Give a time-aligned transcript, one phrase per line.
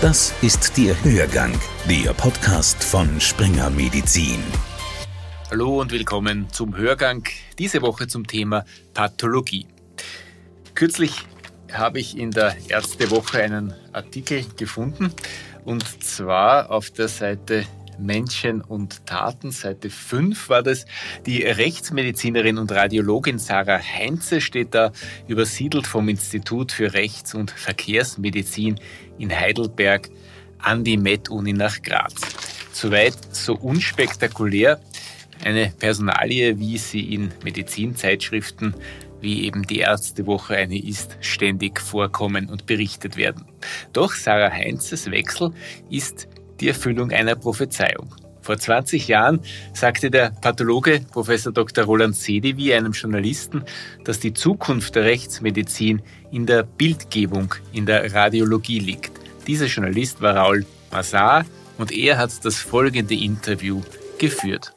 [0.00, 1.52] Das ist der Hörgang,
[1.86, 4.42] der Podcast von Springer Medizin.
[5.50, 7.22] Hallo und willkommen zum Hörgang.
[7.58, 9.66] Diese Woche zum Thema Pathologie.
[10.74, 11.26] Kürzlich
[11.70, 15.12] habe ich in der Ärztewoche einen Artikel gefunden
[15.66, 17.66] und zwar auf der Seite
[17.98, 20.86] Menschen und Taten, Seite 5 war das.
[21.26, 24.92] Die Rechtsmedizinerin und Radiologin Sarah Heinze steht da
[25.28, 28.80] übersiedelt vom Institut für Rechts- und Verkehrsmedizin
[29.20, 30.08] in Heidelberg
[30.58, 32.14] an die Med-Uni nach Graz.
[32.72, 34.80] Soweit so unspektakulär.
[35.44, 38.74] Eine Personalie, wie sie in Medizinzeitschriften
[39.20, 43.44] wie eben die Ärztewoche eine ist, ständig vorkommen und berichtet werden.
[43.92, 45.52] Doch Sarah Heinzes Wechsel
[45.90, 46.28] ist
[46.60, 48.14] die Erfüllung einer Prophezeiung.
[48.42, 49.40] Vor 20 Jahren
[49.74, 51.84] sagte der Pathologe Professor Dr.
[51.84, 53.64] Roland Sedewi einem Journalisten,
[54.04, 56.00] dass die Zukunft der Rechtsmedizin
[56.32, 59.19] in der Bildgebung, in der Radiologie liegt.
[59.46, 61.44] Dieser Journalist war Raul Massar
[61.78, 63.82] und er hat das folgende Interview
[64.18, 64.74] geführt.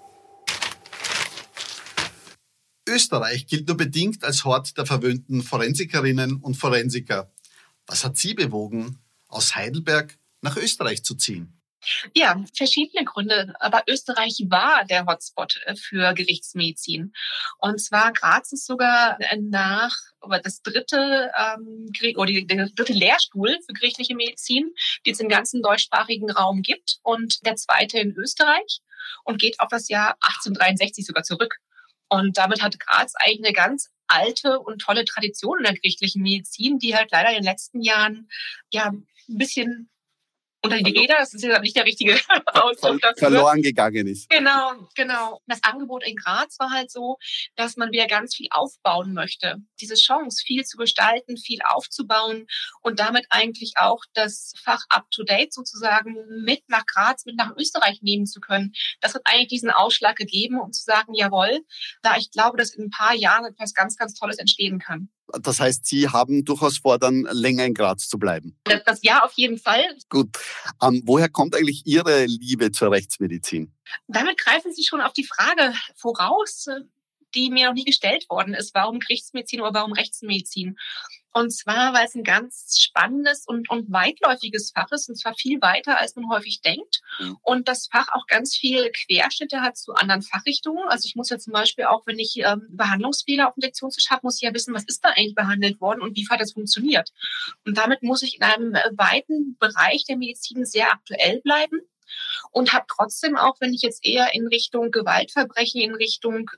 [2.88, 7.31] Österreich gilt nur bedingt als Hort der verwöhnten Forensikerinnen und Forensiker.
[7.88, 11.59] Was hat Sie bewogen, aus Heidelberg nach Österreich zu ziehen?
[12.16, 13.53] Ja, verschiedene Gründe.
[13.59, 17.14] Aber Österreich war der Hotspot äh, für Gerichtsmedizin.
[17.59, 23.58] Und zwar Graz ist sogar äh, nach aber das dritte ähm, oder der dritte Lehrstuhl
[23.66, 24.72] für gerichtliche Medizin,
[25.06, 28.80] die es im ganzen deutschsprachigen Raum gibt und der zweite in Österreich
[29.23, 31.58] und geht auf das Jahr 1863 sogar zurück.
[32.09, 36.80] Und damit hat Graz eigentlich eine ganz alte und tolle Tradition in der gerichtlichen Medizin,
[36.80, 38.30] die halt leider in den letzten Jahren
[38.72, 39.89] ja ein bisschen
[40.64, 42.14] unter die Räder, das ist ja nicht der richtige
[42.53, 43.17] Ausdruck dafür.
[43.17, 44.30] Verloren gegangen ist.
[44.30, 45.42] Genau, genau.
[45.45, 47.17] Das Angebot in Graz war halt so,
[47.55, 49.58] dass man wieder ganz viel aufbauen möchte.
[49.81, 52.47] Diese Chance, viel zu gestalten, viel aufzubauen
[52.81, 58.26] und damit eigentlich auch das Fach up-to-date sozusagen mit nach Graz, mit nach Österreich nehmen
[58.26, 58.73] zu können.
[59.02, 61.59] Das hat eigentlich diesen Ausschlag gegeben, um zu sagen, jawohl,
[62.02, 65.09] da ich glaube, dass in ein paar Jahren etwas ganz, ganz Tolles entstehen kann.
[65.42, 68.58] Das heißt, Sie haben durchaus vor, dann länger in Graz zu bleiben.
[68.64, 69.84] Das, ja, auf jeden Fall.
[70.10, 70.30] Gut.
[70.82, 73.73] Ähm, woher kommt eigentlich Ihre Liebe zur Rechtsmedizin?
[74.08, 76.67] Damit greifen Sie schon auf die Frage voraus,
[77.36, 78.73] die mir noch nie gestellt worden ist.
[78.73, 80.78] Warum Gerichtsmedizin oder warum Rechtsmedizin?
[81.33, 85.61] Und zwar, weil es ein ganz spannendes und, und weitläufiges Fach ist, und zwar viel
[85.61, 87.02] weiter, als man häufig denkt.
[87.42, 90.88] Und das Fach auch ganz viel Querschnitte hat zu anderen Fachrichtungen.
[90.88, 94.21] Also ich muss ja zum Beispiel auch, wenn ich ähm, Behandlungsfehler auf dem Lektionstisch habe,
[94.23, 97.11] muss ich ja wissen, was ist da eigentlich behandelt worden und wie hat das funktioniert.
[97.65, 101.82] Und damit muss ich in einem äh, weiten Bereich der Medizin sehr aktuell bleiben
[102.52, 106.50] und habe trotzdem auch, wenn ich jetzt eher in Richtung Gewaltverbrechen, in Richtung,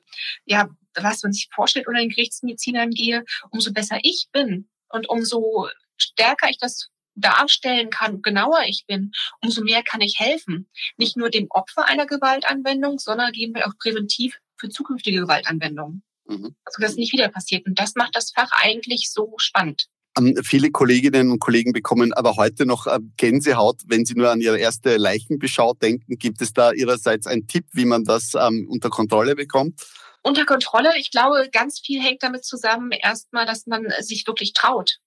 [0.45, 5.69] ja, was man sich vorstellt, unter den Gerichtsmedizinern gehe, umso besser ich bin und umso
[5.97, 9.11] stärker ich das darstellen kann, genauer ich bin,
[9.41, 10.69] umso mehr kann ich helfen.
[10.97, 16.03] Nicht nur dem Opfer einer Gewaltanwendung, sondern geben wir auch präventiv für zukünftige Gewaltanwendungen.
[16.25, 16.55] Mhm.
[16.65, 17.65] Also das nicht wieder passiert.
[17.65, 19.87] Und das macht das Fach eigentlich so spannend.
[20.17, 24.41] Ähm, viele Kolleginnen und Kollegen bekommen aber heute noch äh, Gänsehaut, wenn sie nur an
[24.41, 26.17] ihre erste Leichenbeschau denken.
[26.17, 29.81] Gibt es da Ihrerseits einen Tipp, wie man das ähm, unter Kontrolle bekommt?
[30.21, 34.97] Unter Kontrolle, ich glaube, ganz viel hängt damit zusammen, erstmal, dass man sich wirklich traut.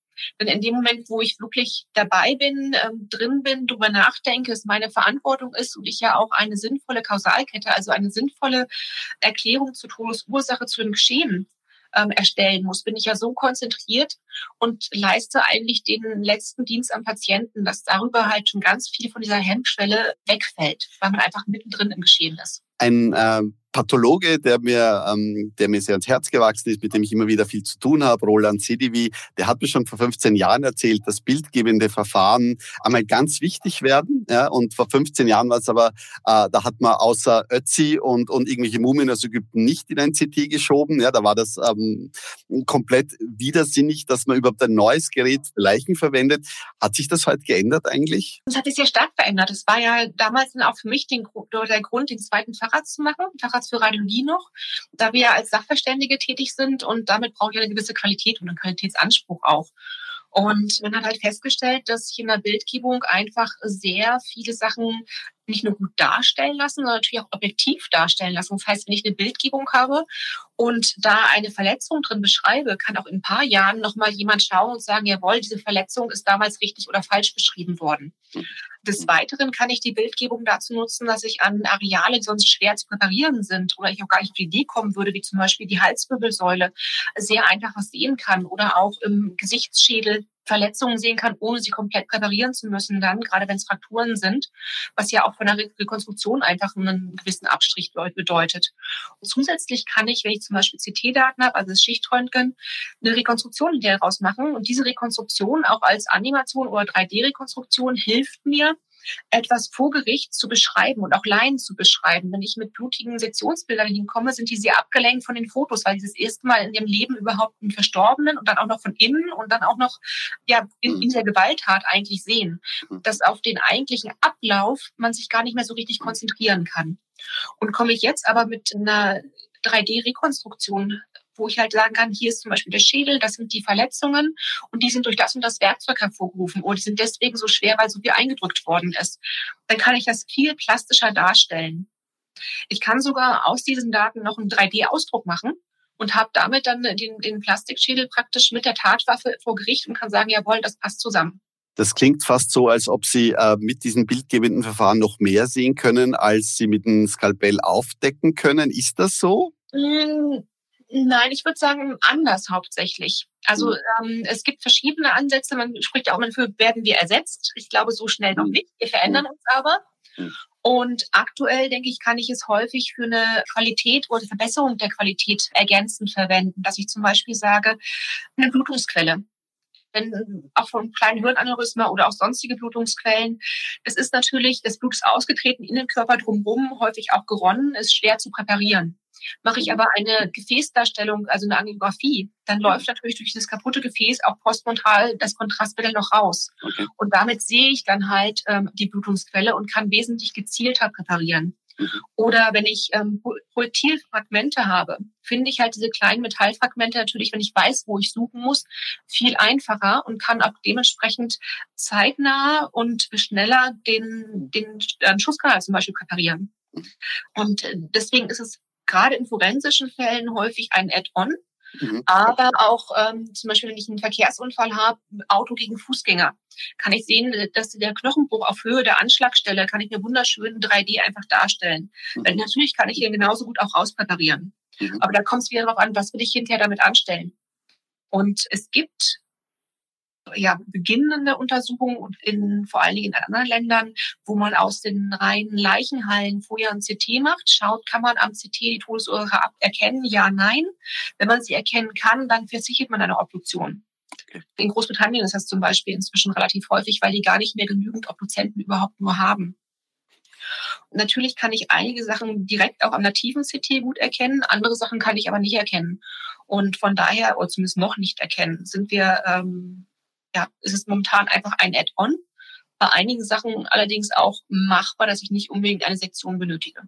[0.40, 4.64] Denn in dem Moment, wo ich wirklich dabei bin, ähm, drin bin, darüber nachdenke, es
[4.64, 8.66] meine Verantwortung ist und ich ja auch eine sinnvolle Kausalkette, also eine sinnvolle
[9.20, 11.48] Erklärung zur Todesursache zu dem Geschehen
[11.94, 14.14] ähm, erstellen muss, bin ich ja so konzentriert
[14.58, 19.22] und leiste eigentlich den letzten Dienst am Patienten, dass darüber halt schon ganz viel von
[19.22, 22.62] dieser Hemmschwelle wegfällt, weil man einfach mittendrin im Geschehen ist.
[22.78, 23.42] Ein äh,
[23.78, 27.28] Pathologe, der mir, ähm, der mir sehr ans Herz gewachsen ist, mit dem ich immer
[27.28, 31.02] wieder viel zu tun habe, Roland Sedivi, der hat mir schon vor 15 Jahren erzählt,
[31.06, 34.26] dass bildgebende Verfahren einmal ganz wichtig werden.
[34.28, 35.90] Ja, und vor 15 Jahren war es aber,
[36.26, 40.10] äh, da hat man außer Ötzi und, und irgendwelche Mumien aus Ägypten nicht in ein
[40.10, 41.00] CT geschoben.
[41.00, 42.10] Ja, da war das ähm,
[42.66, 46.48] komplett widersinnig, dass man überhaupt ein neues Gerät für Leichen verwendet.
[46.80, 48.42] Hat sich das heute geändert eigentlich?
[48.46, 49.50] Das hat sich sehr stark verändert.
[49.50, 51.28] Das war ja damals auch für mich den,
[51.68, 53.26] der Grund, den zweiten Facharzt zu machen.
[53.40, 54.50] Facharzt für Radiologie noch,
[54.92, 58.58] da wir als Sachverständige tätig sind und damit brauche ich eine gewisse Qualität und einen
[58.58, 59.68] Qualitätsanspruch auch.
[60.30, 65.06] Und man hat halt festgestellt, dass sich in der Bildgebung einfach sehr viele Sachen
[65.46, 68.56] nicht nur gut darstellen lassen, sondern natürlich auch objektiv darstellen lassen.
[68.58, 70.04] Das heißt, wenn ich eine Bildgebung habe
[70.56, 74.74] und da eine Verletzung drin beschreibe, kann auch in ein paar Jahren nochmal jemand schauen
[74.74, 78.12] und sagen, jawohl, diese Verletzung ist damals richtig oder falsch beschrieben worden.
[78.88, 82.74] Des Weiteren kann ich die Bildgebung dazu nutzen, dass ich an Areale, die sonst schwer
[82.76, 85.38] zu präparieren sind oder ich auch gar nicht auf die Idee kommen würde, wie zum
[85.38, 86.72] Beispiel die Halswirbelsäule,
[87.16, 92.08] sehr einfach was sehen kann oder auch im Gesichtsschädel Verletzungen sehen kann, ohne sie komplett
[92.08, 94.48] präparieren zu müssen, dann, gerade wenn es Frakturen sind,
[94.96, 98.72] was ja auch von der Rekonstruktion einfach einen gewissen Abstrich bedeutet.
[99.20, 102.56] Und zusätzlich kann ich, wenn ich zum Beispiel CT-Daten habe, also das Schichtröntgen,
[103.04, 104.56] eine Rekonstruktion daraus machen.
[104.56, 108.76] Und diese Rekonstruktion auch als Animation oder 3D-Rekonstruktion hilft mir,
[109.30, 112.32] etwas vor Gericht zu beschreiben und auch Laien zu beschreiben.
[112.32, 116.06] Wenn ich mit blutigen Sektionsbildern hinkomme, sind die sehr abgelenkt von den Fotos, weil sie
[116.06, 119.32] das erste Mal in ihrem Leben überhaupt einen Verstorbenen und dann auch noch von innen
[119.32, 119.98] und dann auch noch
[120.46, 122.60] ja, in, in der Gewalttat eigentlich sehen.
[123.02, 126.98] Dass auf den eigentlichen Ablauf man sich gar nicht mehr so richtig konzentrieren kann.
[127.58, 129.20] Und komme ich jetzt aber mit einer
[129.64, 131.02] 3D-Rekonstruktion
[131.38, 134.34] wo ich halt sagen kann, hier ist zum Beispiel der Schädel, das sind die Verletzungen
[134.70, 137.76] und die sind durch das und das Werkzeug hervorgerufen oder die sind deswegen so schwer,
[137.78, 139.18] weil so viel eingedrückt worden ist.
[139.66, 141.88] Dann kann ich das viel plastischer darstellen.
[142.68, 145.52] Ich kann sogar aus diesen Daten noch einen 3D-Ausdruck machen
[145.96, 150.10] und habe damit dann den, den Plastikschädel praktisch mit der Tatwaffe vor Gericht und kann
[150.10, 151.40] sagen, jawohl, das passt zusammen.
[151.74, 155.76] Das klingt fast so, als ob Sie äh, mit diesen bildgebenden Verfahren noch mehr sehen
[155.76, 158.70] können, als Sie mit dem Skalpell aufdecken können.
[158.70, 159.52] Ist das so?
[160.90, 163.26] Nein, ich würde sagen anders hauptsächlich.
[163.44, 163.76] Also mhm.
[164.02, 165.56] ähm, es gibt verschiedene Ansätze.
[165.56, 167.52] Man spricht ja auch mal für, werden wir ersetzt?
[167.56, 168.52] Ich glaube, so schnell noch mhm.
[168.52, 168.70] nicht.
[168.78, 169.30] Wir verändern mhm.
[169.30, 169.80] uns aber.
[170.62, 175.48] Und aktuell, denke ich, kann ich es häufig für eine Qualität oder Verbesserung der Qualität
[175.54, 176.60] ergänzend verwenden.
[176.62, 177.78] Dass ich zum Beispiel sage,
[178.36, 179.24] eine Blutungsquelle
[179.92, 183.38] wenn auch von kleinen Hirnaneurysma oder auch sonstige Blutungsquellen.
[183.84, 187.96] Es ist natürlich, das Blut ist ausgetreten in den Körper drumherum, häufig auch geronnen, ist
[187.96, 188.98] schwer zu präparieren.
[189.42, 194.20] Mache ich aber eine Gefäßdarstellung, also eine Angiografie, dann läuft natürlich durch dieses kaputte Gefäß
[194.24, 196.50] auch postmontal das Kontrastbild noch raus.
[196.62, 196.86] Okay.
[196.96, 201.56] Und damit sehe ich dann halt ähm, die Blutungsquelle und kann wesentlich gezielter präparieren.
[201.78, 202.02] Mhm.
[202.16, 203.22] Oder wenn ich ähm,
[203.52, 208.40] Projektilfragmente habe, finde ich halt diese kleinen Metallfragmente natürlich, wenn ich weiß, wo ich suchen
[208.40, 208.64] muss,
[209.06, 211.38] viel einfacher und kann auch dementsprechend
[211.74, 216.52] zeitnah und schneller den, den, den Schusskanal zum Beispiel präparieren.
[216.72, 216.84] Mhm.
[217.34, 221.34] Und äh, deswegen ist es gerade in forensischen Fällen häufig ein Add-on.
[221.80, 222.02] Mhm.
[222.06, 224.98] Aber auch ähm, zum Beispiel, wenn ich einen Verkehrsunfall habe,
[225.28, 226.34] Auto gegen Fußgänger,
[226.78, 231.00] kann ich sehen, dass der Knochenbruch auf Höhe der Anschlagstelle kann ich mir wunderschön 3D
[231.06, 231.92] einfach darstellen.
[232.14, 232.22] Mhm.
[232.24, 234.54] Weil natürlich kann ich ihn genauso gut auch rauspräparieren.
[234.80, 234.98] Mhm.
[235.00, 237.36] Aber da kommt es wieder darauf an, was will ich hinterher damit anstellen.
[238.10, 239.20] Und es gibt
[240.34, 243.94] ja, beginnende Untersuchungen in vor allen Dingen in anderen Ländern,
[244.24, 248.60] wo man aus den reinen Leichenhallen vorher ein CT macht, schaut, kann man am CT
[248.60, 250.04] die Todesursache erkennen?
[250.04, 250.64] Ja, nein.
[251.18, 253.84] Wenn man sie erkennen kann, dann versichert man eine Obduktion.
[254.56, 258.08] In Großbritannien ist das zum Beispiel inzwischen relativ häufig, weil die gar nicht mehr genügend
[258.08, 259.56] Obduzenten überhaupt nur haben.
[260.90, 265.16] Natürlich kann ich einige Sachen direkt auch am nativen CT gut erkennen, andere Sachen kann
[265.16, 266.00] ich aber nicht erkennen.
[266.46, 269.86] Und von daher, oder zumindest noch nicht erkennen, sind wir ähm,
[270.34, 272.16] ja, es ist momentan einfach ein Add-on.
[272.78, 276.82] Bei einigen Sachen allerdings auch machbar, dass ich nicht unbedingt eine Sektion benötige.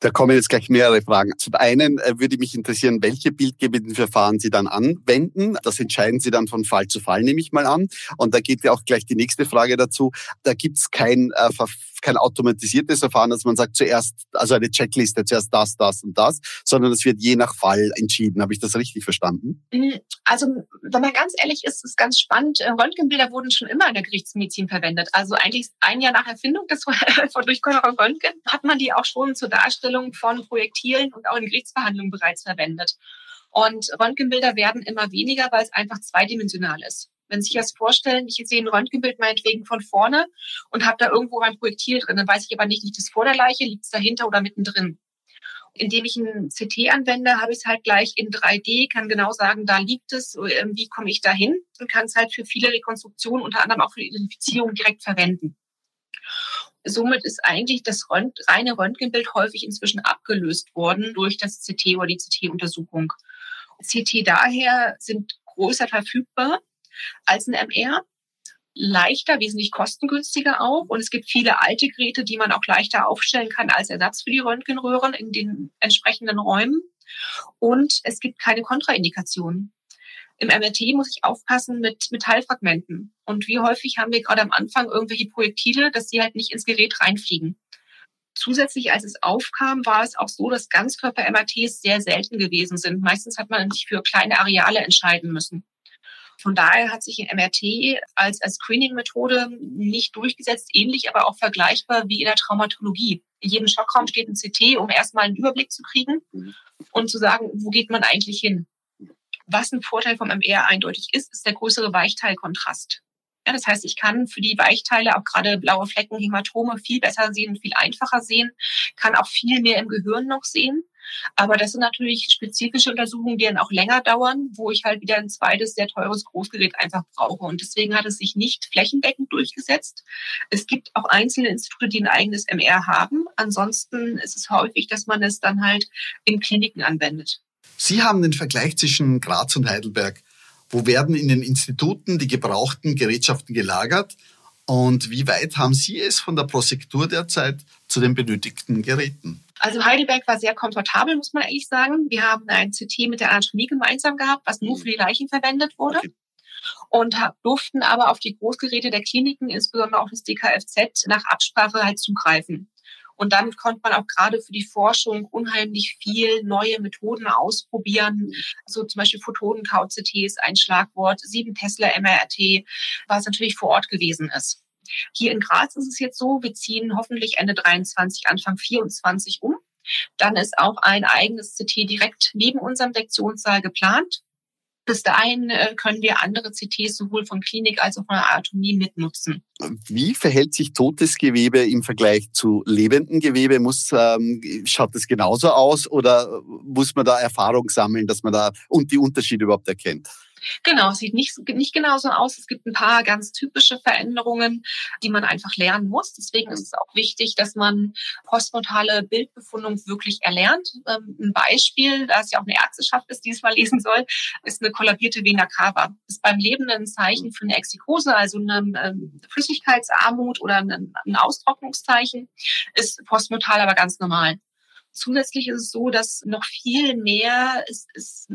[0.00, 1.32] Da kommen jetzt gleich mehrere Fragen.
[1.36, 5.58] Zum einen äh, würde mich interessieren, welche bildgebenden Verfahren Sie dann anwenden.
[5.62, 7.88] Das entscheiden Sie dann von Fall zu Fall, nehme ich mal an.
[8.16, 10.10] Und da geht ja auch gleich die nächste Frage dazu.
[10.42, 11.50] Da gibt es kein äh,
[12.00, 16.40] kein automatisiertes Verfahren, dass man sagt zuerst, also eine Checkliste, zuerst das, das und das,
[16.64, 18.42] sondern es wird je nach Fall entschieden.
[18.42, 19.62] Habe ich das richtig verstanden?
[19.72, 20.00] Mhm.
[20.24, 20.46] Also,
[20.82, 22.60] wenn man ganz ehrlich ist, ist ganz spannend.
[22.60, 25.08] Äh, Röntgenbilder wurden schon immer in der Gerichtsmedizin verwendet.
[25.12, 26.84] Also eigentlich ein Jahr nach Erfindung des
[27.32, 32.10] von Röntgen hat man die auch schon zur Darstellung von Projektilen und auch in Gerichtsverhandlungen
[32.10, 32.96] bereits verwendet.
[33.50, 37.10] Und Röntgenbilder werden immer weniger, weil es einfach zweidimensional ist.
[37.28, 40.26] Wenn Sie sich das vorstellen, ich sehe ein Röntgenbild meinetwegen von vorne
[40.70, 43.24] und habe da irgendwo ein Projektil drin, dann weiß ich aber nicht, liegt es vor
[43.24, 44.98] der Leiche, liegt es dahinter oder mittendrin.
[45.74, 49.66] Indem ich ein CT anwende, habe ich es halt gleich in 3D, kann genau sagen,
[49.66, 52.72] da liegt es, ähm, wie komme ich da hin und kann es halt für viele
[52.72, 55.56] Rekonstruktionen, unter anderem auch für die Identifizierung direkt verwenden.
[56.84, 62.16] Somit ist eigentlich das reine Röntgenbild häufig inzwischen abgelöst worden durch das CT oder die
[62.16, 63.12] CT-Untersuchung.
[63.82, 66.60] CT daher sind größer verfügbar
[67.26, 68.02] als ein MR.
[68.72, 70.86] Leichter, wesentlich kostengünstiger auch.
[70.88, 74.30] Und es gibt viele alte Geräte, die man auch leichter aufstellen kann als Ersatz für
[74.30, 76.80] die Röntgenröhren in den entsprechenden Räumen.
[77.58, 79.72] Und es gibt keine Kontraindikationen.
[80.40, 83.12] Im MRT muss ich aufpassen mit Metallfragmenten.
[83.26, 86.64] Und wie häufig haben wir gerade am Anfang irgendwelche Projektile, dass sie halt nicht ins
[86.64, 87.60] Gerät reinfliegen.
[88.34, 93.02] Zusätzlich, als es aufkam, war es auch so, dass Ganzkörper-MRTs sehr selten gewesen sind.
[93.02, 95.66] Meistens hat man sich für kleine Areale entscheiden müssen.
[96.40, 102.04] Von daher hat sich ein MRT als, als Screening-Methode nicht durchgesetzt, ähnlich aber auch vergleichbar
[102.08, 103.22] wie in der Traumatologie.
[103.40, 106.22] In jedem Schockraum steht ein CT, um erstmal einen Überblick zu kriegen
[106.92, 108.66] und zu sagen, wo geht man eigentlich hin.
[109.52, 113.02] Was ein Vorteil vom MR eindeutig ist, ist der größere Weichteilkontrast.
[113.46, 117.32] Ja, das heißt, ich kann für die Weichteile auch gerade blaue Flecken, Hämatome viel besser
[117.32, 118.50] sehen, viel einfacher sehen,
[118.96, 120.84] kann auch viel mehr im Gehirn noch sehen.
[121.34, 125.16] Aber das sind natürlich spezifische Untersuchungen, die dann auch länger dauern, wo ich halt wieder
[125.16, 127.44] ein zweites, sehr teures Großgerät einfach brauche.
[127.44, 130.04] Und deswegen hat es sich nicht flächendeckend durchgesetzt.
[130.50, 133.24] Es gibt auch einzelne Institute, die ein eigenes MR haben.
[133.34, 135.88] Ansonsten ist es häufig, dass man es dann halt
[136.24, 137.40] in Kliniken anwendet.
[137.76, 140.22] Sie haben den Vergleich zwischen Graz und Heidelberg.
[140.68, 144.16] Wo werden in den Instituten die gebrauchten Gerätschaften gelagert?
[144.66, 149.42] Und wie weit haben Sie es von der Prosektur derzeit zu den benötigten Geräten?
[149.58, 152.06] Also Heidelberg war sehr komfortabel, muss man ehrlich sagen.
[152.08, 154.80] Wir haben ein CT mit der Anatomie gemeinsam gehabt, was nur mhm.
[154.80, 155.98] für die Leichen verwendet wurde.
[155.98, 156.14] Okay.
[156.88, 161.98] Und durften aber auf die Großgeräte der Kliniken, insbesondere auch das DKFZ, nach Absprache halt
[161.98, 162.70] zugreifen.
[163.20, 168.32] Und damit konnte man auch gerade für die Forschung unheimlich viel neue Methoden ausprobieren.
[168.64, 172.64] Also zum Beispiel Photonen-KCT ist ein Schlagwort, 7 Tesla MRT,
[173.08, 174.62] was natürlich vor Ort gewesen ist.
[175.12, 179.56] Hier in Graz ist es jetzt so, wir ziehen hoffentlich Ende 23, Anfang 24 um.
[180.16, 184.22] Dann ist auch ein eigenes CT direkt neben unserem Sektionssaal geplant.
[184.86, 188.76] Bis dahin äh, können wir andere CTs sowohl von Klinik als auch von der Anatomie
[188.76, 189.42] mitnutzen.
[189.86, 193.60] Wie verhält sich totes Gewebe im Vergleich zu lebendem Gewebe?
[193.60, 198.50] Muss, ähm, schaut das genauso aus oder muss man da Erfahrung sammeln, dass man da
[198.68, 200.08] und die Unterschiede überhaupt erkennt?
[200.62, 202.38] Genau, es sieht nicht, nicht genauso aus.
[202.38, 204.62] Es gibt ein paar ganz typische Veränderungen,
[205.02, 206.14] die man einfach lernen muss.
[206.14, 207.94] Deswegen ist es auch wichtig, dass man
[208.24, 210.68] postmortale Bildbefundung wirklich erlernt.
[210.86, 214.04] Ähm, ein Beispiel, da es ja auch eine Ärzteschaft ist, die es mal lesen soll,
[214.44, 215.94] ist eine kollabierte Vena cava.
[216.06, 221.16] Ist beim Leben ein Zeichen für eine Exikose, also eine ähm, Flüssigkeitsarmut oder ein, ein
[221.16, 222.28] Austrocknungszeichen,
[222.74, 224.36] ist postmortal aber ganz normal.
[224.92, 228.28] Zusätzlich ist es so, dass noch viel mehr ist, ist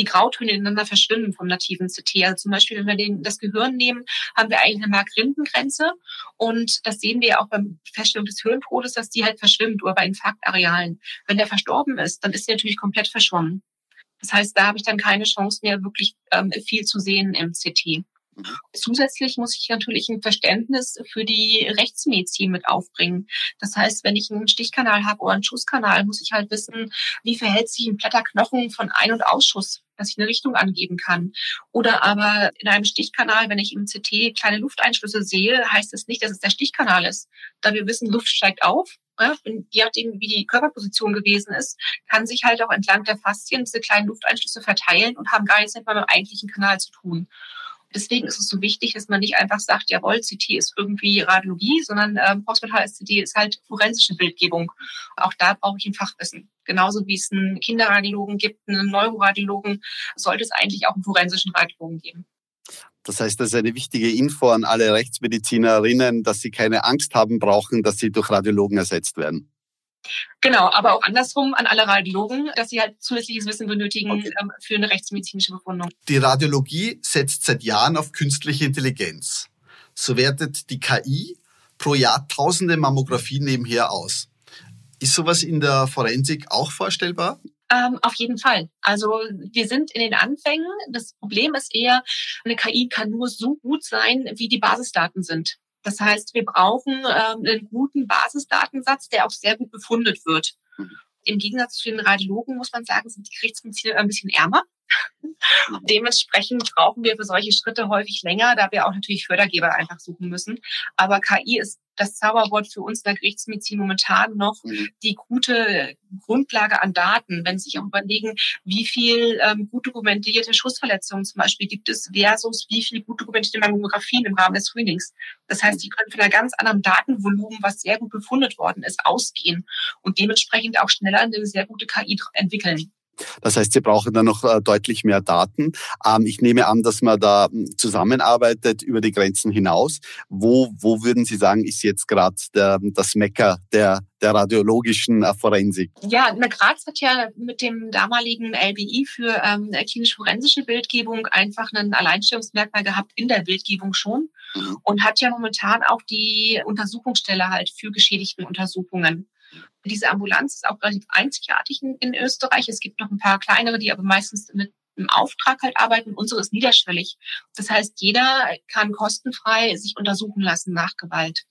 [0.00, 2.24] die Grautöne ineinander verschwimmen vom nativen CT.
[2.24, 4.04] Also zum Beispiel, wenn wir den, das Gehirn nehmen,
[4.36, 5.92] haben wir eigentlich eine Mark-Rindengrenze.
[6.36, 10.06] Und das sehen wir auch beim Feststellung des Hirntodes, dass die halt verschwimmt oder bei
[10.06, 11.00] Infarktarealen.
[11.26, 13.62] Wenn der verstorben ist, dann ist sie natürlich komplett verschwommen.
[14.20, 17.52] Das heißt, da habe ich dann keine Chance mehr, wirklich ähm, viel zu sehen im
[17.52, 18.04] CT.
[18.72, 23.26] Zusätzlich muss ich natürlich ein Verständnis für die Rechtsmedizin mit aufbringen.
[23.58, 26.92] Das heißt, wenn ich einen Stichkanal habe oder einen Schusskanal, muss ich halt wissen,
[27.22, 31.32] wie verhält sich ein Blätterknochen von Ein- und Ausschuss, dass ich eine Richtung angeben kann.
[31.72, 36.08] Oder aber in einem Stichkanal, wenn ich im CT kleine Lufteinschlüsse sehe, heißt es das
[36.08, 37.28] nicht, dass es der Stichkanal ist.
[37.60, 39.36] Da wir wissen, Luft steigt auf, ja,
[39.70, 41.78] je nachdem, wie die Körperposition gewesen ist,
[42.08, 45.74] kann sich halt auch entlang der Faszien diese kleinen Lufteinschlüsse verteilen und haben gar nichts
[45.74, 47.28] mit meinem eigentlichen Kanal zu tun.
[47.94, 51.82] Deswegen ist es so wichtig, dass man nicht einfach sagt, jawohl, CT ist irgendwie Radiologie,
[51.82, 54.70] sondern ähm, postmortales CT ist halt forensische Bildgebung.
[55.16, 56.50] Auch da brauche ich ein Fachwissen.
[56.64, 59.82] Genauso wie es einen Kinderradiologen gibt, einen Neuroradiologen,
[60.14, 62.26] sollte es eigentlich auch einen forensischen Radiologen geben.
[63.02, 67.38] Das heißt, das ist eine wichtige Info an alle Rechtsmedizinerinnen, dass sie keine Angst haben
[67.38, 69.49] brauchen, dass sie durch Radiologen ersetzt werden.
[70.40, 74.32] Genau, aber auch andersrum an alle Radiologen, dass sie halt zusätzliches Wissen benötigen okay.
[74.40, 75.90] ähm, für eine rechtsmedizinische Befundung.
[76.08, 79.48] Die Radiologie setzt seit Jahren auf künstliche Intelligenz.
[79.94, 81.36] So wertet die KI
[81.76, 84.28] pro Jahr tausende Mammografien nebenher aus.
[84.98, 87.40] Ist sowas in der Forensik auch vorstellbar?
[87.72, 88.68] Ähm, auf jeden Fall.
[88.82, 90.66] Also wir sind in den Anfängen.
[90.90, 92.02] Das Problem ist eher,
[92.44, 95.56] eine KI kann nur so gut sein, wie die Basisdaten sind.
[95.82, 100.54] Das heißt, wir brauchen ähm, einen guten Basisdatensatz, der auch sehr gut befundet wird.
[100.76, 100.90] Mhm.
[101.24, 104.62] Im Gegensatz zu den Radiologen muss man sagen, sind die Gerichtsmediziner ein bisschen ärmer.
[105.82, 110.28] Dementsprechend brauchen wir für solche Schritte häufig länger, da wir auch natürlich Fördergeber einfach suchen
[110.28, 110.58] müssen.
[110.96, 114.88] Aber KI ist das Zauberwort für uns in der Gerichtsmedizin momentan noch mhm.
[115.02, 117.44] die gute Grundlage an Daten.
[117.44, 122.10] Wenn Sie sich auch überlegen, wie viel ähm, gut dokumentierte Schussverletzungen zum Beispiel gibt es
[122.12, 125.12] versus wie viel gut dokumentierte Mammografien im Rahmen des Screenings.
[125.46, 129.04] Das heißt, die können von einer ganz anderen Datenvolumen, was sehr gut befundet worden ist,
[129.04, 129.66] ausgehen
[130.00, 132.90] und dementsprechend auch schneller eine sehr gute KI entwickeln.
[133.40, 135.72] Das heißt, Sie brauchen dann noch äh, deutlich mehr Daten.
[136.04, 140.00] Ähm, ich nehme an, dass man da hm, zusammenarbeitet über die Grenzen hinaus.
[140.28, 145.90] Wo, wo würden Sie sagen, ist jetzt gerade das Mecker der, der radiologischen äh, Forensik?
[146.02, 152.84] Ja, Graz hat ja mit dem damaligen LBI für ähm, klinisch-forensische Bildgebung einfach ein Alleinstellungsmerkmal
[152.84, 154.78] gehabt in der Bildgebung schon mhm.
[154.82, 159.28] und hat ja momentan auch die Untersuchungsstelle halt für geschädigten Untersuchungen.
[159.84, 162.68] Diese Ambulanz ist auch relativ einzigartig in, in Österreich.
[162.68, 166.14] Es gibt noch ein paar kleinere, die aber meistens mit im Auftrag halt arbeiten.
[166.14, 167.16] Unsere ist niederschwellig.
[167.56, 171.44] Das heißt, jeder kann kostenfrei sich untersuchen lassen nach Gewalt.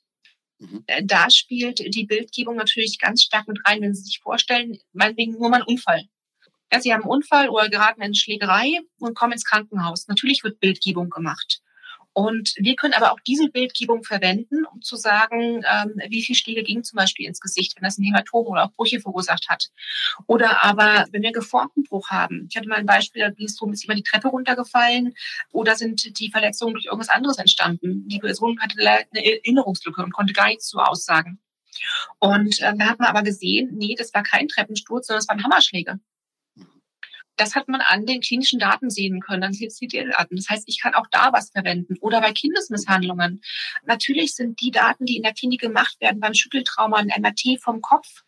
[0.59, 0.83] Mhm.
[0.87, 5.33] Äh, da spielt die Bildgebung natürlich ganz stark mit rein, wenn Sie sich vorstellen, meinetwegen
[5.33, 6.05] nur mal ein Unfall.
[6.71, 10.07] Ja, Sie haben einen Unfall oder geraten in Schlägerei und kommen ins Krankenhaus.
[10.07, 11.61] Natürlich wird Bildgebung gemacht.
[12.19, 16.63] Und wir können aber auch diese Bildgebung verwenden, um zu sagen, ähm, wie viel Schläge
[16.63, 19.69] gingen zum Beispiel ins Gesicht, wenn das ein Hämatom oder auch Brüche verursacht hat.
[20.27, 22.47] Oder aber, wenn wir geformten Bruch haben.
[22.49, 25.13] Ich hatte mal ein Beispiel, da ging es darum, ist jemand die Treppe runtergefallen
[25.53, 28.05] oder sind die Verletzungen durch irgendwas anderes entstanden.
[28.09, 31.39] Die Person hatte eine Erinnerungslücke und konnte gar nichts zu aussagen.
[32.19, 35.41] Und äh, da hat man aber gesehen, nee, das war kein Treppensturz, sondern es waren
[35.41, 36.01] Hammerschläge.
[37.39, 40.35] Das hat man an den klinischen Daten sehen können, an den CT-Daten.
[40.35, 41.95] Das heißt, ich kann auch da was verwenden.
[42.01, 43.41] Oder bei Kindesmisshandlungen.
[43.85, 47.81] Natürlich sind die Daten, die in der Klinik gemacht werden, beim Schütteltrauma, ein MRT vom
[47.81, 48.23] Kopf,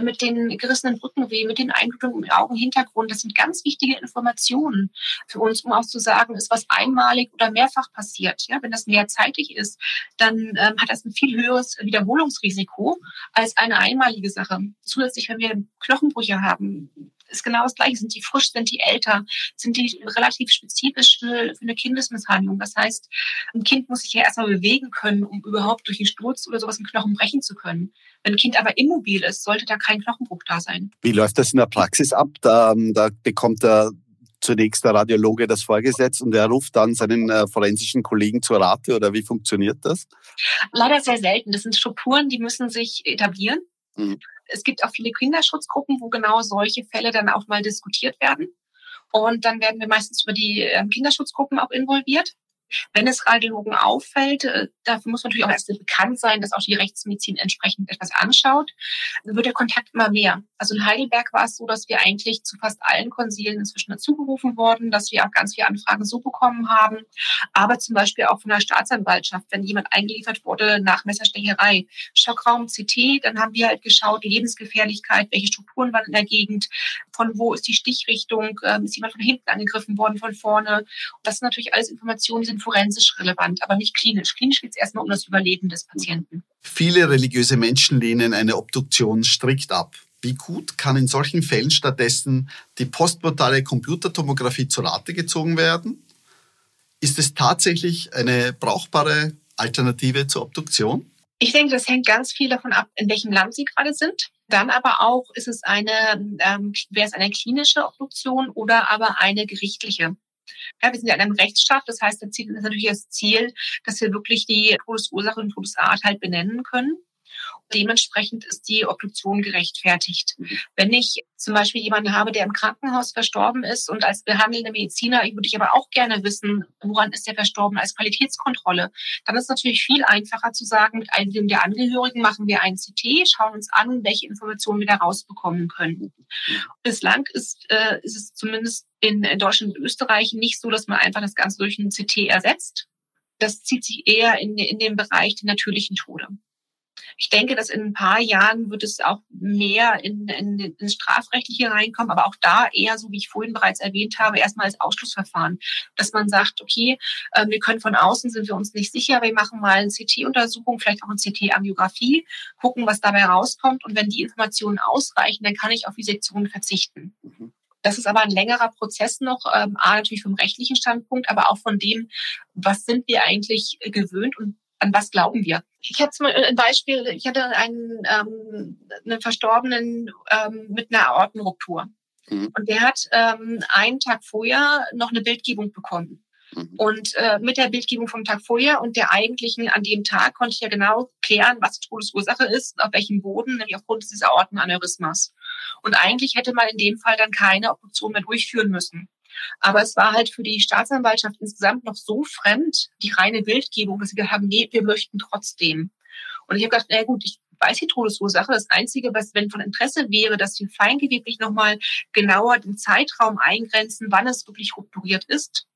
[0.00, 4.90] mit den gerissenen Rückenweh, mit den Einblutungen im Augenhintergrund, das sind ganz wichtige Informationen
[5.26, 8.44] für uns, um auch zu sagen, ist was einmalig oder mehrfach passiert.
[8.48, 9.80] Ja, wenn das mehrzeitig ist,
[10.18, 12.98] dann ähm, hat das ein viel höheres Wiederholungsrisiko
[13.32, 14.60] als eine einmalige Sache.
[14.82, 17.96] Zusätzlich, wenn wir Knochenbrüche haben, ist genau das Gleiche.
[17.96, 19.24] Sind die frisch, sind die älter,
[19.56, 22.58] sind die relativ spezifisch für, für eine Kindesmisshandlung.
[22.58, 23.08] Das heißt,
[23.54, 26.78] ein Kind muss sich ja erstmal bewegen können, um überhaupt durch den Sturz oder sowas
[26.78, 27.92] einen Knochen brechen zu können.
[28.22, 30.90] Wenn ein Kind aber immobil ist, sollte da kein Knochenbruch da sein.
[31.02, 32.28] Wie läuft das in der Praxis ab?
[32.40, 33.90] Da, ähm, da bekommt der
[34.42, 38.94] zunächst der Radiologe das vorgesetzt und er ruft dann seinen äh, forensischen Kollegen zur Rate
[38.96, 40.06] oder wie funktioniert das?
[40.72, 41.52] Leider sehr selten.
[41.52, 43.60] Das sind Strukturen, die müssen sich etablieren.
[43.96, 44.18] Mhm.
[44.52, 48.48] Es gibt auch viele Kinderschutzgruppen, wo genau solche Fälle dann auch mal diskutiert werden.
[49.12, 52.32] Und dann werden wir meistens über die ähm, Kinderschutzgruppen auch involviert.
[52.92, 56.74] Wenn es Radiologen auffällt, äh, dafür muss natürlich auch erst bekannt sein, dass auch die
[56.74, 58.70] Rechtsmedizin entsprechend etwas anschaut,
[59.24, 60.42] dann wird der Kontakt immer mehr.
[60.58, 64.56] Also in Heidelberg war es so, dass wir eigentlich zu fast allen Konsilen inzwischen dazugerufen
[64.56, 66.98] wurden, dass wir auch ganz viele Anfragen so bekommen haben.
[67.52, 73.20] Aber zum Beispiel auch von der Staatsanwaltschaft, wenn jemand eingeliefert wurde nach Messerstecherei, Schockraum, CT,
[73.22, 76.68] dann haben wir halt geschaut, Lebensgefährlichkeit, welche Strukturen waren in der Gegend,
[77.12, 80.78] von wo ist die Stichrichtung, ähm, ist jemand von hinten angegriffen worden, von vorne.
[80.78, 80.86] Und
[81.24, 84.34] das sind natürlich alles Informationen, sind forensisch relevant, aber nicht klinisch.
[84.34, 86.44] Klinisch geht es erstmal um das Überleben des Patienten.
[86.60, 89.96] Viele religiöse Menschen lehnen eine Obduktion strikt ab.
[90.22, 92.48] Wie gut kann in solchen Fällen stattdessen
[92.78, 96.06] die postmortale Computertomographie zur Rate gezogen werden?
[97.00, 101.10] Ist es tatsächlich eine brauchbare Alternative zur Obduktion?
[101.40, 104.30] Ich denke, das hängt ganz viel davon ab, in welchem Land Sie gerade sind.
[104.46, 105.90] Dann aber auch, ist es eine,
[106.38, 110.14] ähm, wäre es eine klinische Obduktion oder aber eine gerichtliche.
[110.82, 113.52] Ja, wir sind ja in einem Rechtsstaat, das heißt, das Ziel ist natürlich das Ziel,
[113.84, 116.96] dass wir wirklich die Todesursache und Todesart halt benennen können.
[117.72, 120.34] Dementsprechend ist die Obduktion gerechtfertigt.
[120.38, 120.58] Mhm.
[120.76, 125.22] Wenn ich zum Beispiel jemanden habe, der im Krankenhaus verstorben ist und als behandelnde Mediziner
[125.22, 128.90] würde ich aber auch gerne wissen, woran ist der verstorben als Qualitätskontrolle,
[129.24, 132.76] dann ist es natürlich viel einfacher zu sagen, mit einem der Angehörigen machen wir ein
[132.76, 136.12] CT, schauen uns an, welche Informationen wir da rausbekommen können.
[136.82, 140.98] Bislang ist, äh, ist es zumindest in, in Deutschland und Österreich nicht so, dass man
[140.98, 142.88] einfach das Ganze durch ein CT ersetzt.
[143.38, 146.28] Das zieht sich eher in, in den Bereich der natürlichen Tode.
[147.16, 151.70] Ich denke, dass in ein paar Jahren wird es auch mehr in, in, ins Strafrechtliche
[151.70, 155.58] reinkommen, aber auch da eher, so wie ich vorhin bereits erwähnt habe, erstmal als Ausschlussverfahren,
[155.96, 156.98] dass man sagt, okay,
[157.32, 160.78] äh, wir können von außen, sind wir uns nicht sicher, wir machen mal eine CT-Untersuchung,
[160.78, 162.26] vielleicht auch eine CT-Angiografie,
[162.56, 166.48] gucken, was dabei rauskommt und wenn die Informationen ausreichen, dann kann ich auf die Sektion
[166.48, 167.14] verzichten.
[167.22, 167.52] Mhm.
[167.82, 171.58] Das ist aber ein längerer Prozess noch, ähm, A, natürlich vom rechtlichen Standpunkt, aber auch
[171.58, 172.08] von dem,
[172.54, 175.62] was sind wir eigentlich gewöhnt und an was glauben wir?
[175.80, 181.86] Ich hatte mal ein Beispiel, ich hatte einen, ähm, einen Verstorbenen ähm, mit einer Aortenruptur.
[182.28, 182.52] Mhm.
[182.56, 186.24] Und der hat ähm, einen Tag vorher noch eine Bildgebung bekommen.
[186.54, 186.74] Mhm.
[186.76, 190.54] Und äh, mit der Bildgebung vom Tag vorher und der eigentlichen an dem Tag konnte
[190.54, 195.32] ich ja genau klären, was die Todesursache ist, auf welchem Boden, nämlich aufgrund dieses Aortenaneurysmas.
[195.82, 199.08] Und eigentlich hätte man in dem Fall dann keine Obduktion mehr durchführen müssen.
[199.60, 204.10] Aber es war halt für die Staatsanwaltschaft insgesamt noch so fremd, die reine Bildgebung, dass
[204.10, 205.90] sie gesagt haben, nee, wir möchten trotzdem.
[206.46, 208.52] Und ich habe gedacht, na gut, ich weiß die Todesursache.
[208.52, 211.78] Das Einzige, was wenn von Interesse wäre, dass wir feingeweblich nochmal
[212.12, 215.66] genauer den Zeitraum eingrenzen, wann es wirklich rupturiert ist,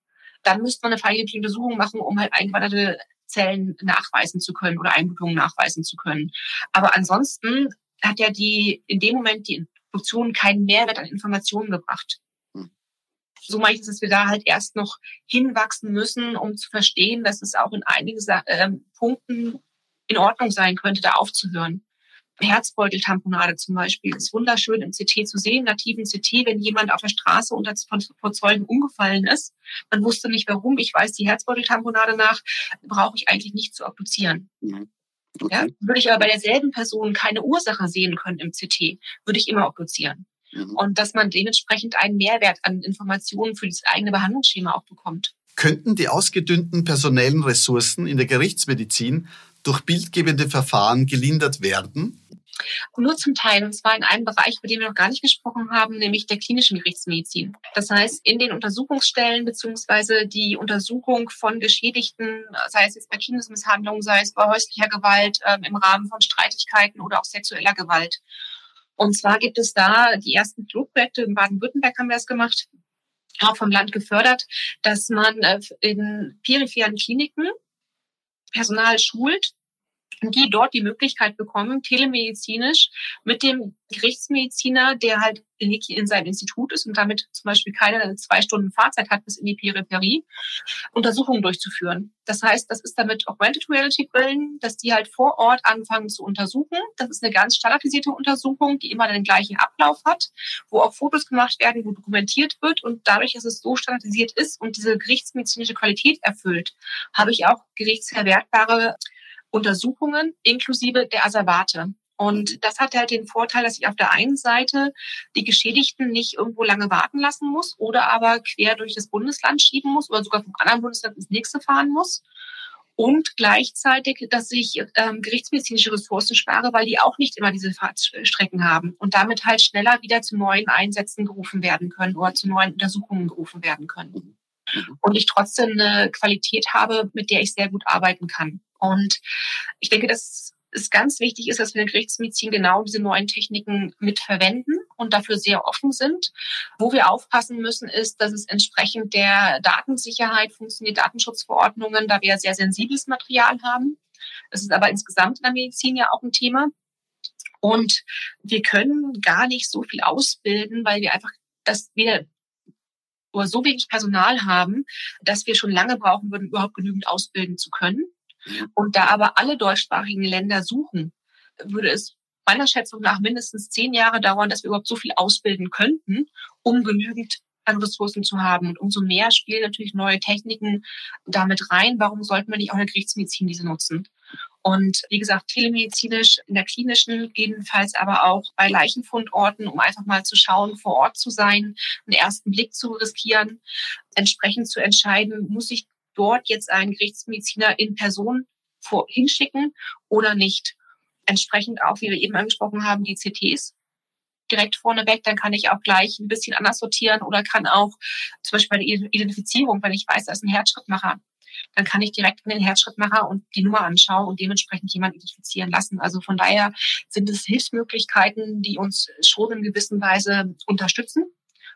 [0.42, 4.94] dann müsste man eine feingewebliche Untersuchung machen, um halt eingewanderte Zellen nachweisen zu können oder
[4.94, 6.30] Einblutungen nachweisen zu können.
[6.72, 7.68] Aber ansonsten
[8.02, 12.20] hat ja die in dem Moment die Obduktion keinen Mehrwert an Informationen gebracht
[13.46, 17.24] so mache ich es, dass wir da halt erst noch hinwachsen müssen, um zu verstehen,
[17.24, 19.58] dass es auch in einigen äh, Punkten
[20.08, 21.84] in Ordnung sein könnte, da aufzuhören.
[22.38, 27.08] Herzbeuteltamponade zum Beispiel ist wunderschön im CT zu sehen, nativen CT, wenn jemand auf der
[27.08, 27.72] Straße unter
[28.20, 29.54] vor Zeugen umgefallen ist.
[29.90, 30.76] Man wusste nicht warum.
[30.78, 32.40] Ich weiß die Herzbeuteltamponade nach,
[32.82, 34.50] brauche ich eigentlich nicht zu obduzieren.
[34.60, 34.90] Mhm.
[35.40, 35.54] Okay.
[35.54, 39.48] Ja, würde ich aber bei derselben Person keine Ursache sehen können im CT, würde ich
[39.48, 40.26] immer obduzieren.
[40.56, 40.76] Mhm.
[40.76, 45.32] Und dass man dementsprechend einen Mehrwert an Informationen für das eigene Behandlungsschema auch bekommt.
[45.54, 49.28] Könnten die ausgedünnten personellen Ressourcen in der Gerichtsmedizin
[49.62, 52.20] durch bildgebende Verfahren gelindert werden?
[52.96, 55.70] Nur zum Teil, und zwar in einem Bereich, über den wir noch gar nicht gesprochen
[55.70, 57.54] haben, nämlich der klinischen Gerichtsmedizin.
[57.74, 64.02] Das heißt, in den Untersuchungsstellen beziehungsweise die Untersuchung von Geschädigten, sei es jetzt bei Kindesmisshandlungen,
[64.02, 68.20] sei es bei häuslicher Gewalt, ähm, im Rahmen von Streitigkeiten oder auch sexueller Gewalt.
[68.96, 72.68] Und zwar gibt es da die ersten Pilotprojekte, in Baden-Württemberg haben wir das gemacht,
[73.40, 74.44] auch vom Land gefördert,
[74.82, 77.48] dass man äh, in peripheren Kliniken
[78.52, 79.50] Personal schult,
[80.22, 82.90] die dort die Möglichkeit bekommen, telemedizinisch
[83.24, 88.42] mit dem Gerichtsmediziner, der halt in seinem Institut ist und damit zum Beispiel keine zwei
[88.42, 90.24] Stunden Fahrzeit hat bis in die Peripherie,
[90.92, 92.12] Untersuchungen durchzuführen.
[92.26, 96.24] Das heißt, das ist damit Augmented Reality Brillen, dass die halt vor Ort anfangen zu
[96.24, 96.78] untersuchen.
[96.96, 100.28] Das ist eine ganz standardisierte Untersuchung, die immer den gleichen Ablauf hat,
[100.68, 104.60] wo auch Fotos gemacht werden, wo dokumentiert wird und dadurch, dass es so standardisiert ist
[104.60, 106.74] und diese gerichtsmedizinische Qualität erfüllt,
[107.14, 108.96] habe ich auch gerichtsverwertbare
[109.56, 111.94] Untersuchungen inklusive der Asservate.
[112.16, 114.92] Und das hat halt den Vorteil, dass ich auf der einen Seite
[115.36, 119.92] die Geschädigten nicht irgendwo lange warten lassen muss oder aber quer durch das Bundesland schieben
[119.92, 122.22] muss oder sogar vom anderen Bundesland ins nächste fahren muss.
[122.98, 128.64] Und gleichzeitig, dass ich ähm, gerichtsmedizinische Ressourcen spare, weil die auch nicht immer diese Fahrtstrecken
[128.64, 132.72] haben und damit halt schneller wieder zu neuen Einsätzen gerufen werden können oder zu neuen
[132.72, 134.38] Untersuchungen gerufen werden können.
[134.74, 134.98] Mhm.
[135.02, 138.60] Und ich trotzdem eine Qualität habe, mit der ich sehr gut arbeiten kann.
[138.78, 139.20] Und
[139.80, 143.26] ich denke, dass es ganz wichtig ist, dass wir in der Gerichtsmedizin genau diese neuen
[143.26, 146.32] Techniken mitverwenden und dafür sehr offen sind.
[146.78, 152.54] Wo wir aufpassen müssen, ist, dass es entsprechend der Datensicherheit funktioniert, Datenschutzverordnungen, da wir sehr
[152.54, 153.98] sensibles Material haben.
[154.50, 156.68] Das ist aber insgesamt in der Medizin ja auch ein Thema.
[157.60, 158.04] Und
[158.42, 161.30] wir können gar nicht so viel ausbilden, weil wir einfach
[161.64, 162.24] das weder
[163.32, 164.84] oder so wenig Personal haben,
[165.20, 168.04] dass wir schon lange brauchen würden, überhaupt genügend ausbilden zu können.
[168.74, 171.12] Und da aber alle deutschsprachigen Länder suchen,
[171.64, 175.70] würde es meiner Schätzung nach mindestens zehn Jahre dauern, dass wir überhaupt so viel ausbilden
[175.70, 176.26] könnten,
[176.62, 178.68] um genügend an Ressourcen zu haben.
[178.68, 180.84] Und umso mehr spielen natürlich neue Techniken
[181.26, 181.96] damit rein.
[181.98, 184.08] Warum sollten wir nicht auch in der Gerichtsmedizin diese nutzen?
[184.62, 190.24] Und wie gesagt, telemedizinisch in der klinischen, jedenfalls aber auch bei Leichenfundorten, um einfach mal
[190.24, 193.60] zu schauen, vor Ort zu sein, einen ersten Blick zu riskieren,
[194.14, 198.46] entsprechend zu entscheiden, muss ich dort jetzt einen Gerichtsmediziner in Person
[198.80, 199.72] vor, hinschicken
[200.08, 200.74] oder nicht.
[201.26, 203.74] Entsprechend auch, wie wir eben angesprochen haben, die CTs
[204.50, 207.92] direkt vorneweg, dann kann ich auch gleich ein bisschen anders sortieren oder kann auch
[208.42, 211.16] zum Beispiel bei der Identifizierung, wenn ich weiß, da ist ein Herzschrittmacher,
[211.74, 215.70] dann kann ich direkt in den Herzschrittmacher und die Nummer anschauen und dementsprechend jemanden identifizieren
[215.70, 216.00] lassen.
[216.00, 216.72] Also von daher
[217.08, 221.24] sind es Hilfsmöglichkeiten, die uns schon in gewisser Weise unterstützen,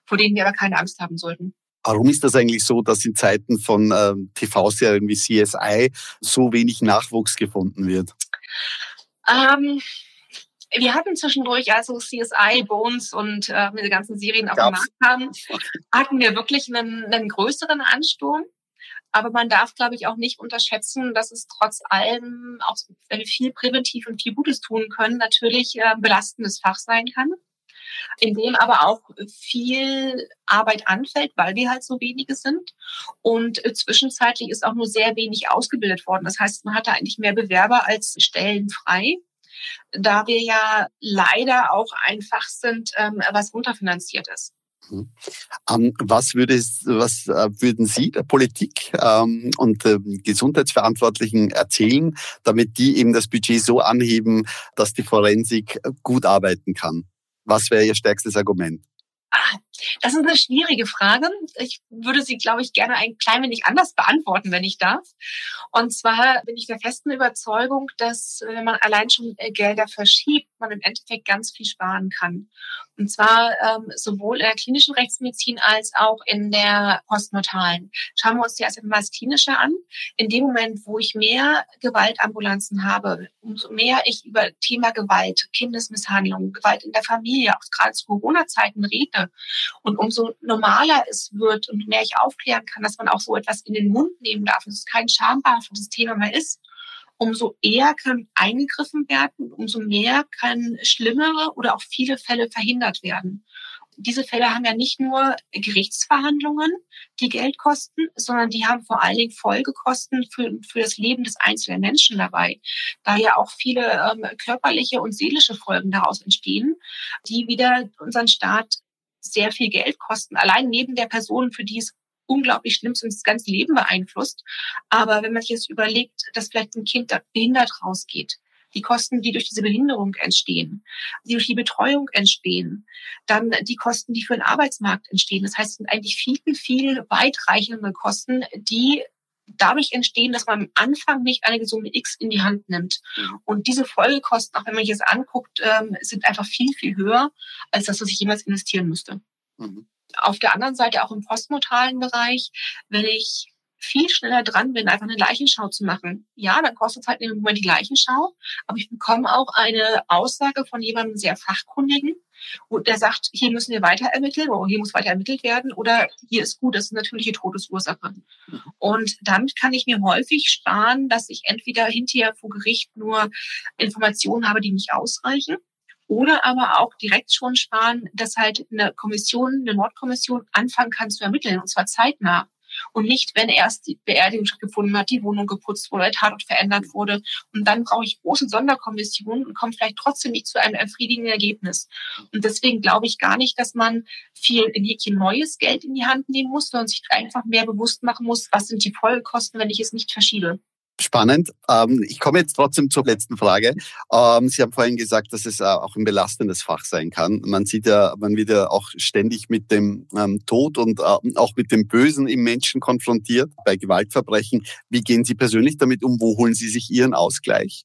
[0.07, 1.55] vor denen wir aber keine Angst haben sollten.
[1.83, 5.91] Warum ist das eigentlich so, dass in Zeiten von ähm, TV-Serien wie CSI
[6.21, 8.13] so wenig Nachwuchs gefunden wird?
[9.29, 9.81] Ähm,
[10.77, 15.31] wir hatten zwischendurch, also CSI, Bones und äh, diese ganzen Serien auf dem Markt haben,
[15.93, 18.45] hatten wir wirklich einen, einen größeren Ansturm.
[19.13, 22.77] Aber man darf, glaube ich, auch nicht unterschätzen, dass es trotz allem, auch
[23.09, 27.33] wenn wir viel präventiv und viel Gutes tun können, natürlich äh, belastendes Fach sein kann
[28.19, 32.75] in dem aber auch viel Arbeit anfällt, weil wir halt so wenige sind.
[33.23, 36.25] Und äh, zwischenzeitlich ist auch nur sehr wenig ausgebildet worden.
[36.25, 39.17] Das heißt, man hatte eigentlich mehr Bewerber als Stellen frei
[39.93, 44.53] da wir ja leider auch einfach sind, ähm, was unterfinanziert ist.
[44.91, 45.09] Um,
[45.69, 49.85] ähm, was, würde, was äh, würden Sie der Politik ähm, und
[50.25, 57.05] Gesundheitsverantwortlichen erzählen, damit die eben das Budget so anheben, dass die Forensik gut arbeiten kann?
[57.45, 58.85] Was wäre Ihr stärkstes Argument?
[59.31, 59.59] Ah,
[60.03, 61.29] das ist eine schwierige Frage.
[61.57, 65.07] Ich würde sie, glaube ich, gerne ein klein wenig anders beantworten, wenn ich darf.
[65.71, 70.50] Und zwar bin ich der festen Überzeugung, dass wenn man allein schon äh, Gelder verschiebt,
[70.61, 72.49] man im Endeffekt ganz viel sparen kann.
[72.97, 77.91] Und zwar ähm, sowohl in der klinischen Rechtsmedizin als auch in der postmortalen.
[78.15, 79.73] Schauen wir uns die erst einmal das Klinische an.
[80.17, 86.53] In dem Moment, wo ich mehr Gewaltambulanzen habe, umso mehr ich über Thema Gewalt, Kindesmisshandlung,
[86.53, 89.31] Gewalt in der Familie, auch gerade zu Corona-Zeiten rede
[89.83, 93.63] und umso normaler es wird und mehr ich aufklären kann, dass man auch so etwas
[93.63, 96.61] in den Mund nehmen darf, dass es kein schambehaftetes Thema mehr ist,
[97.21, 103.45] umso eher kann eingegriffen werden, umso mehr kann schlimmere oder auch viele Fälle verhindert werden.
[103.99, 106.73] diese Fälle haben ja nicht nur Gerichtsverhandlungen,
[107.21, 111.37] die Geld kosten, sondern die haben vor allen Dingen Folgekosten für, für das Leben des
[111.37, 112.59] einzelnen Menschen dabei,
[113.03, 116.77] da ja auch viele ähm, körperliche und seelische Folgen daraus entstehen,
[117.29, 118.77] die wieder unseren Staat
[119.21, 120.37] sehr viel Geld kosten.
[120.37, 121.93] Allein neben der Person, für die es
[122.31, 124.45] unglaublich schlimm und das ganze Leben beeinflusst.
[124.89, 128.39] Aber wenn man sich jetzt überlegt, dass vielleicht ein Kind behindert rausgeht,
[128.75, 130.85] die Kosten, die durch diese Behinderung entstehen,
[131.25, 132.87] die durch die Betreuung entstehen,
[133.27, 135.43] dann die Kosten, die für den Arbeitsmarkt entstehen.
[135.43, 139.03] Das heißt, es sind eigentlich viel, viel weitreichende Kosten, die
[139.57, 143.01] dadurch entstehen, dass man am Anfang nicht eine Summe X in die Hand nimmt.
[143.17, 143.41] Mhm.
[143.45, 147.33] Und diese Folgekosten, auch wenn man sich das anguckt, ähm, sind einfach viel, viel höher
[147.73, 149.21] als das, was ich jemals investieren müsste.
[149.59, 149.89] Mhm.
[150.19, 152.51] Auf der anderen Seite auch im postmortalen Bereich,
[152.89, 156.29] wenn ich viel schneller dran bin, einfach eine Leichenschau zu machen.
[156.35, 160.65] Ja, dann kostet es halt im Moment die Leichenschau, aber ich bekomme auch eine Aussage
[160.67, 162.15] von jemandem sehr Fachkundigen,
[162.87, 166.43] der sagt, hier müssen wir weiter ermitteln oder hier muss weiter ermittelt werden oder hier
[166.43, 168.15] ist gut, das ist natürliche Todesursache.
[168.79, 173.31] Und damit kann ich mir häufig sparen, dass ich entweder hinterher vor Gericht nur
[173.79, 175.57] Informationen habe, die nicht ausreichen
[176.11, 181.23] oder aber auch direkt schon sparen, dass halt eine Kommission, eine Nordkommission anfangen kann zu
[181.23, 182.49] ermitteln und zwar zeitnah
[182.93, 186.87] und nicht, wenn erst die Beerdigung stattgefunden hat, die Wohnung geputzt wurde, der Tatort verändert
[186.93, 187.23] wurde.
[187.53, 191.89] Und dann brauche ich große Sonderkommissionen und komme vielleicht trotzdem nicht zu einem erfriedigenden Ergebnis.
[192.33, 196.05] Und deswegen glaube ich gar nicht, dass man viel in Häkchen neues Geld in die
[196.05, 199.71] Hand nehmen muss, sondern sich einfach mehr bewusst machen muss, was sind die Folgekosten, wenn
[199.71, 200.61] ich es nicht verschiebe
[201.03, 201.53] spannend.
[201.69, 203.75] Ähm, ich komme jetzt trotzdem zur letzten Frage.
[204.13, 207.41] Ähm, Sie haben vorhin gesagt, dass es äh, auch ein belastendes Fach sein kann.
[207.45, 211.73] Man sieht ja, man wird ja auch ständig mit dem ähm, Tod und auch mit
[211.73, 214.65] dem Bösen im Menschen konfrontiert bei Gewaltverbrechen.
[214.89, 216.21] Wie gehen Sie persönlich damit um?
[216.21, 217.85] Wo holen Sie sich Ihren Ausgleich?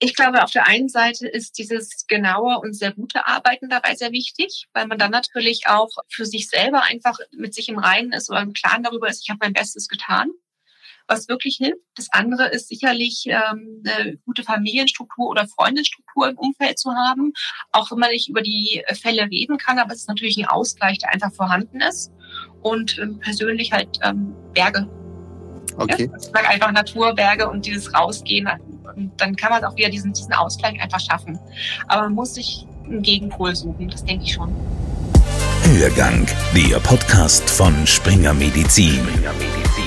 [0.00, 4.12] Ich glaube, auf der einen Seite ist dieses genaue und sehr gute Arbeiten dabei sehr
[4.12, 8.28] wichtig, weil man dann natürlich auch für sich selber einfach mit sich im Reinen ist
[8.28, 10.30] oder im Klaren darüber ist, ich habe mein Bestes getan
[11.06, 11.80] was wirklich hilft.
[11.96, 17.32] Das andere ist sicherlich ähm, eine gute Familienstruktur oder Freundesstruktur im Umfeld zu haben,
[17.72, 20.98] auch wenn man nicht über die Fälle reden kann, aber es ist natürlich ein Ausgleich,
[20.98, 22.10] der einfach vorhanden ist.
[22.62, 24.88] Und ähm, persönlich halt ähm, Berge.
[25.76, 26.08] Okay.
[26.10, 28.48] Ja, ich mag einfach Natur, Berge und dieses Rausgehen.
[28.96, 31.38] Und dann kann man auch wieder diesen, diesen Ausgleich einfach schaffen.
[31.88, 34.54] Aber man muss sich einen Gegenpol suchen, das denke ich schon.
[35.64, 39.00] Hörgang, der Podcast von Springer Medizin.
[39.00, 39.83] Springer Medizin.